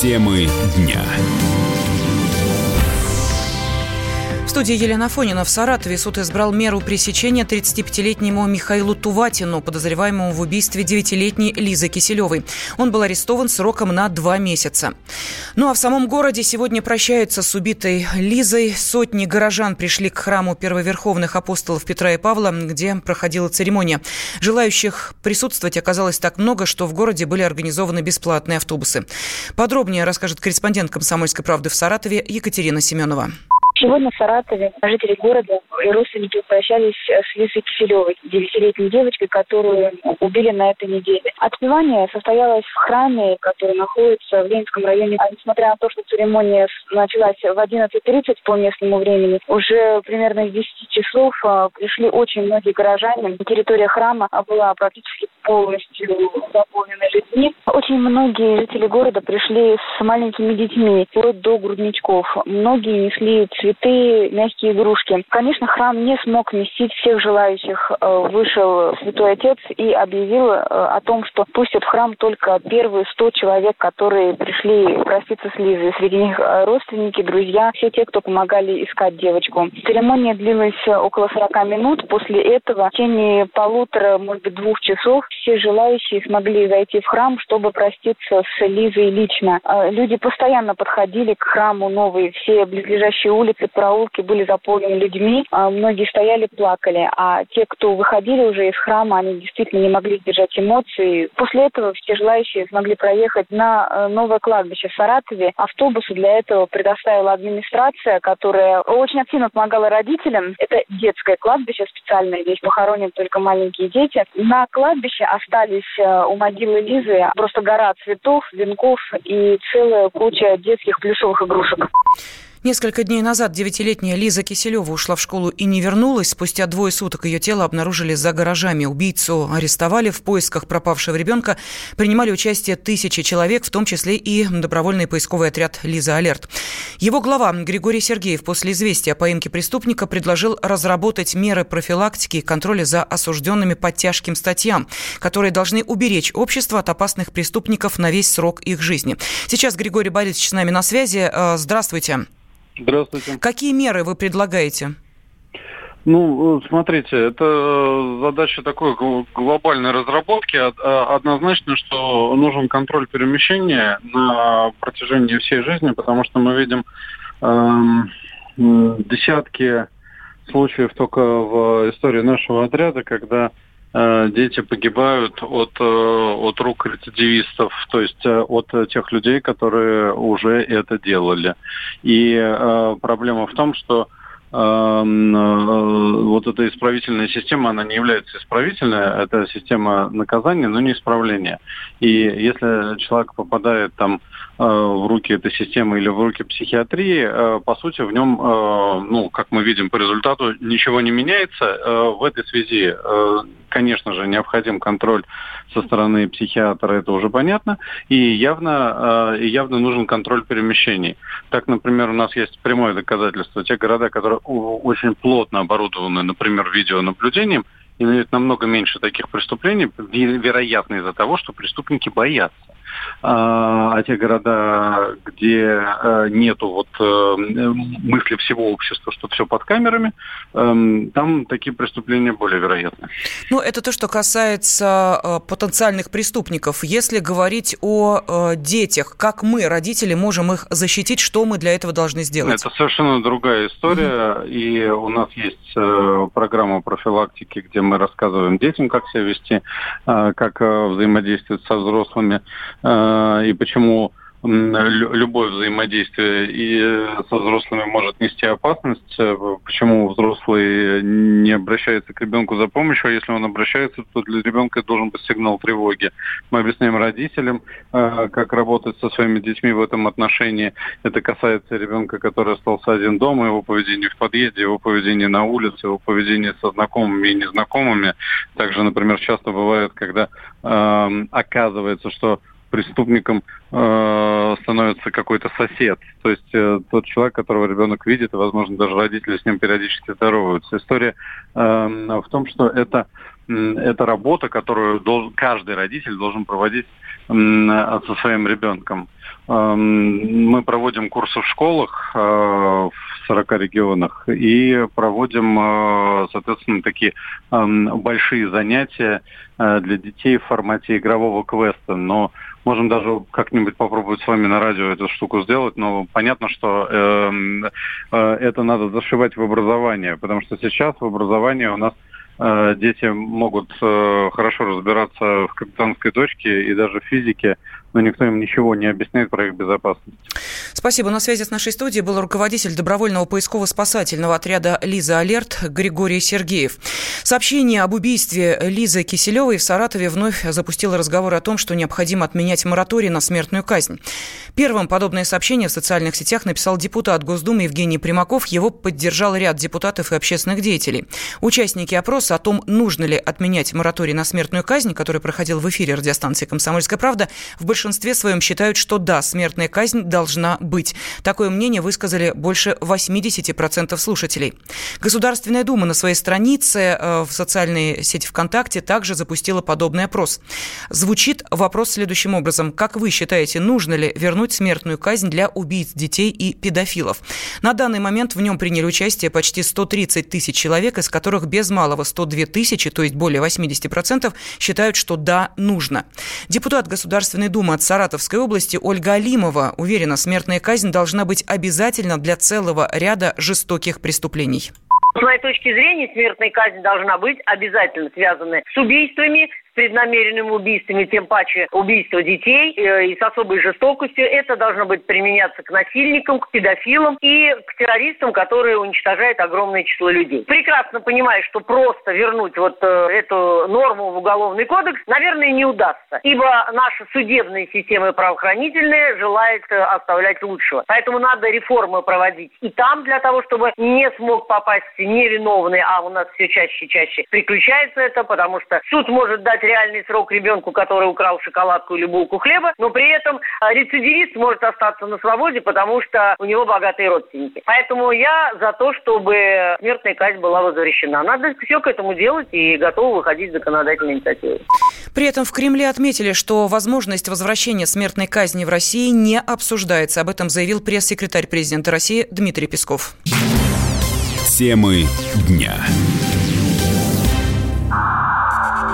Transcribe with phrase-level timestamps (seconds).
[0.00, 1.04] Темы дня
[4.48, 10.84] студии Елена Фонина в Саратове суд избрал меру пресечения 35-летнему Михаилу Туватину, подозреваемому в убийстве
[10.84, 12.44] 9-летней Лизы Киселевой.
[12.78, 14.94] Он был арестован сроком на два месяца.
[15.54, 18.74] Ну а в самом городе сегодня прощаются с убитой Лизой.
[18.74, 24.00] Сотни горожан пришли к храму первоверховных апостолов Петра и Павла, где проходила церемония.
[24.40, 29.04] Желающих присутствовать оказалось так много, что в городе были организованы бесплатные автобусы.
[29.56, 33.30] Подробнее расскажет корреспондент «Комсомольской правды» в Саратове Екатерина Семенова.
[33.80, 40.50] Сегодня в Саратове жители города и родственники прощались с Лисой Киселевой, девятилетней девочкой, которую убили
[40.50, 41.32] на этой неделе.
[41.38, 45.16] Отпевание состоялось в храме, который находится в Ленинском районе.
[45.20, 50.52] А несмотря на то, что церемония началась в 11.30 по местному времени, уже примерно с
[50.52, 53.36] 10 часов а, пришли очень многие горожане.
[53.46, 56.08] Территория храма была практически полностью
[56.52, 57.54] заполнена людьми.
[57.66, 62.26] Очень многие жители города пришли с маленькими детьми, вплоть до грудничков.
[62.44, 65.24] Многие несли цветы цветы, мягкие игрушки.
[65.28, 67.92] Конечно, храм не смог вместить всех желающих.
[68.00, 73.04] Э, вышел святой отец и объявил э, о том, что пустят в храм только первые
[73.12, 75.92] сто человек, которые пришли проститься с Лизой.
[75.98, 79.68] Среди них э, родственники, друзья, все те, кто помогали искать девочку.
[79.84, 82.08] Церемония длилась около 40 минут.
[82.08, 87.38] После этого в течение полутора, может быть, двух часов все желающие смогли зайти в храм,
[87.40, 89.60] чтобы проститься с Лизой лично.
[89.90, 95.70] Люди постоянно подходили к храму новые, все близлежащие улицы улицы, проулки были заполнены людьми, а
[95.70, 100.56] многие стояли, плакали, а те, кто выходили уже из храма, они действительно не могли сдержать
[100.58, 101.28] эмоции.
[101.36, 105.52] После этого все желающие смогли проехать на э, новое кладбище в Саратове.
[105.56, 110.54] Автобусы для этого предоставила администрация, которая очень активно помогала родителям.
[110.58, 114.24] Это детское кладбище специальное, здесь похоронены только маленькие дети.
[114.34, 120.98] На кладбище остались э, у могилы Лизы просто гора цветов, венков и целая куча детских
[121.00, 121.88] плюшевых игрушек.
[122.68, 126.28] Несколько дней назад девятилетняя Лиза Киселева ушла в школу и не вернулась.
[126.28, 128.84] Спустя двое суток ее тело обнаружили за гаражами.
[128.84, 130.10] Убийцу арестовали.
[130.10, 131.56] В поисках пропавшего ребенка
[131.96, 136.50] принимали участие тысячи человек, в том числе и добровольный поисковый отряд «Лиза Алерт».
[136.98, 142.84] Его глава Григорий Сергеев после известия о поимке преступника предложил разработать меры профилактики и контроля
[142.84, 144.88] за осужденными по тяжким статьям,
[145.20, 149.16] которые должны уберечь общество от опасных преступников на весь срок их жизни.
[149.46, 151.30] Сейчас Григорий Борисович с нами на связи.
[151.32, 152.26] Э, здравствуйте.
[152.78, 153.38] Здравствуйте.
[153.38, 154.94] Какие меры вы предлагаете?
[156.04, 158.96] Ну, смотрите, это э, задача такой
[159.34, 160.56] глобальной разработки.
[160.56, 166.84] А, однозначно, что нужен контроль перемещения на протяжении всей жизни, потому что мы видим
[167.42, 168.02] э,
[168.56, 169.86] десятки
[170.50, 177.72] случаев только в истории нашего отряда, когда э, дети погибают от, э, от рук рецидивистов,
[177.90, 181.54] то есть э, от тех людей, которые уже это делали.
[182.02, 184.08] И э, проблема в том, что
[184.50, 190.92] Эм, э, вот эта исправительная система, она не является исправительной, это система наказания, но не
[190.92, 191.58] исправления.
[192.00, 194.18] И если человек попадает там э,
[194.58, 198.36] в руки этой системы или в руки психиатрии, э, по сути, в нем,
[199.08, 202.14] ну, как мы видим по результату, ничего не меняется.
[202.18, 202.94] В этой связи,
[203.68, 205.22] конечно же, необходим контроль
[205.72, 211.16] со стороны психиатра, это уже понятно, и явно, явно нужен контроль перемещений.
[211.50, 213.62] Так, например, у нас есть прямое доказательство.
[213.62, 217.64] Те города, которые очень плотно оборудованы, например, видеонаблюдением,
[217.98, 222.56] имеют намного меньше таких преступлений, вероятно из-за того, что преступники боятся.
[223.20, 229.64] А, а те города, где э, нету вот э, мысли всего общества, что все под
[229.64, 230.12] камерами,
[230.54, 233.08] эм, там такие преступления более вероятны.
[233.50, 236.84] Ну, это то, что касается э, потенциальных преступников.
[236.84, 242.22] Если говорить о детях, как мы, родители, можем их защитить, что мы для этого должны
[242.22, 242.60] сделать?
[242.60, 244.48] Это совершенно другая история, mm-hmm.
[244.48, 245.74] и у нас есть
[246.34, 249.62] программа профилактики, где мы рассказываем детям, как себя вести,
[250.04, 252.40] как взаимодействовать со взрослыми,
[252.82, 259.16] и почему любое взаимодействие и со взрослыми может нести опасность.
[259.18, 264.40] Э, почему взрослый не обращается к ребенку за помощью, а если он обращается, то для
[264.42, 266.12] ребенка должен быть сигнал тревоги.
[266.52, 270.72] Мы объясняем родителям, э, как работать со своими детьми в этом отношении.
[271.02, 275.86] Это касается ребенка, который остался один дома, его поведение в подъезде, его поведение на улице,
[275.86, 278.14] его поведение со знакомыми и незнакомыми.
[278.54, 280.28] Также, например, часто бывает, когда
[280.62, 282.40] э, оказывается, что
[282.70, 283.42] преступником
[283.72, 288.94] э, становится какой-то сосед, то есть э, тот человек, которого ребенок видит, и, возможно, даже
[288.94, 290.76] родители с ним периодически здороваются.
[290.76, 291.14] История
[291.54, 291.60] э,
[292.24, 293.06] в том, что это
[293.50, 296.84] это работа, которую должен, каждый родитель должен проводить
[297.26, 299.08] со своим ребенком.
[299.48, 302.92] Эм, мы проводим курсы в школах э, в
[303.26, 307.14] 40 регионах и проводим, э, соответственно, такие
[307.50, 309.22] эм, большие занятия
[309.58, 311.96] э, для детей в формате игрового квеста.
[311.96, 312.30] Но
[312.68, 317.30] можем даже как-нибудь попробовать с вами на радио эту штуку сделать, но понятно, что э,
[318.12, 321.94] э, это надо зашивать в образование, потому что сейчас в образовании у нас
[322.38, 327.56] э, дети могут э, хорошо разбираться в капитанской дочке и даже в физике,
[327.92, 330.18] но никто им ничего не объясняет про их безопасность.
[330.72, 331.10] Спасибо.
[331.10, 336.78] На связи с нашей студией был руководитель добровольного поисково-спасательного отряда «Лиза Алерт» Григорий Сергеев.
[337.24, 342.64] Сообщение об убийстве Лизы Киселевой в Саратове вновь запустило разговор о том, что необходимо отменять
[342.64, 343.98] мораторий на смертную казнь.
[344.54, 348.46] Первым подобное сообщение в социальных сетях написал депутат Госдумы Евгений Примаков.
[348.46, 351.06] Его поддержал ряд депутатов и общественных деятелей.
[351.40, 355.94] Участники опроса о том, нужно ли отменять мораторий на смертную казнь, который проходил в эфире
[355.94, 357.77] радиостанции «Комсомольская правда», в большинстве
[358.14, 360.94] своем считают, что да, смертная казнь должна быть.
[361.22, 364.54] Такое мнение высказали больше 80% слушателей.
[365.00, 370.40] Государственная Дума на своей странице э, в социальной сети ВКонтакте также запустила подобный опрос.
[370.90, 372.72] Звучит вопрос следующим образом.
[372.72, 377.20] Как вы считаете, нужно ли вернуть смертную казнь для убийц детей и педофилов?
[377.62, 382.04] На данный момент в нем приняли участие почти 130 тысяч человек, из которых без малого
[382.04, 386.06] 102 тысячи, то есть более 80%, считают, что да, нужно.
[386.48, 392.36] Депутат Государственной Думы от Саратовской области Ольга Алимова уверена, смертная казнь должна быть обязательно для
[392.36, 394.70] целого ряда жестоких преступлений.
[395.18, 401.26] С моей точки зрения, смертная казнь должна быть обязательно связана с убийствами, преднамеренными убийствами, тем
[401.28, 404.28] паче убийства детей э, и с особой жестокостью.
[404.28, 410.10] Это должно быть применяться к насильникам, к педофилам и к террористам, которые уничтожают огромное число
[410.10, 410.42] людей.
[410.48, 416.18] Прекрасно понимаю, что просто вернуть вот э, эту норму в Уголовный кодекс, наверное, не удастся,
[416.24, 420.82] ибо наша судебная система правоохранительная желает э, оставлять лучшего.
[420.88, 426.08] Поэтому надо реформы проводить и там для того, чтобы не смог попасть невиновный, а у
[426.08, 430.72] нас все чаще и чаще приключается это, потому что суд может дать реальный срок ребенку,
[430.72, 435.60] который украл шоколадку или булку хлеба, но при этом а, рецидивист может остаться на свободе,
[435.60, 437.62] потому что у него богатые родственники.
[437.64, 441.22] Поэтому я за то, чтобы смертная казнь была возвращена.
[441.22, 444.60] Надо все к этому делать и готовы выходить законодательной инициативой.
[445.14, 450.20] При этом в Кремле отметили, что возможность возвращения смертной казни в России не обсуждается.
[450.20, 453.14] Об этом заявил пресс-секретарь президента России Дмитрий Песков.
[454.58, 455.04] Темы
[455.48, 455.74] дня.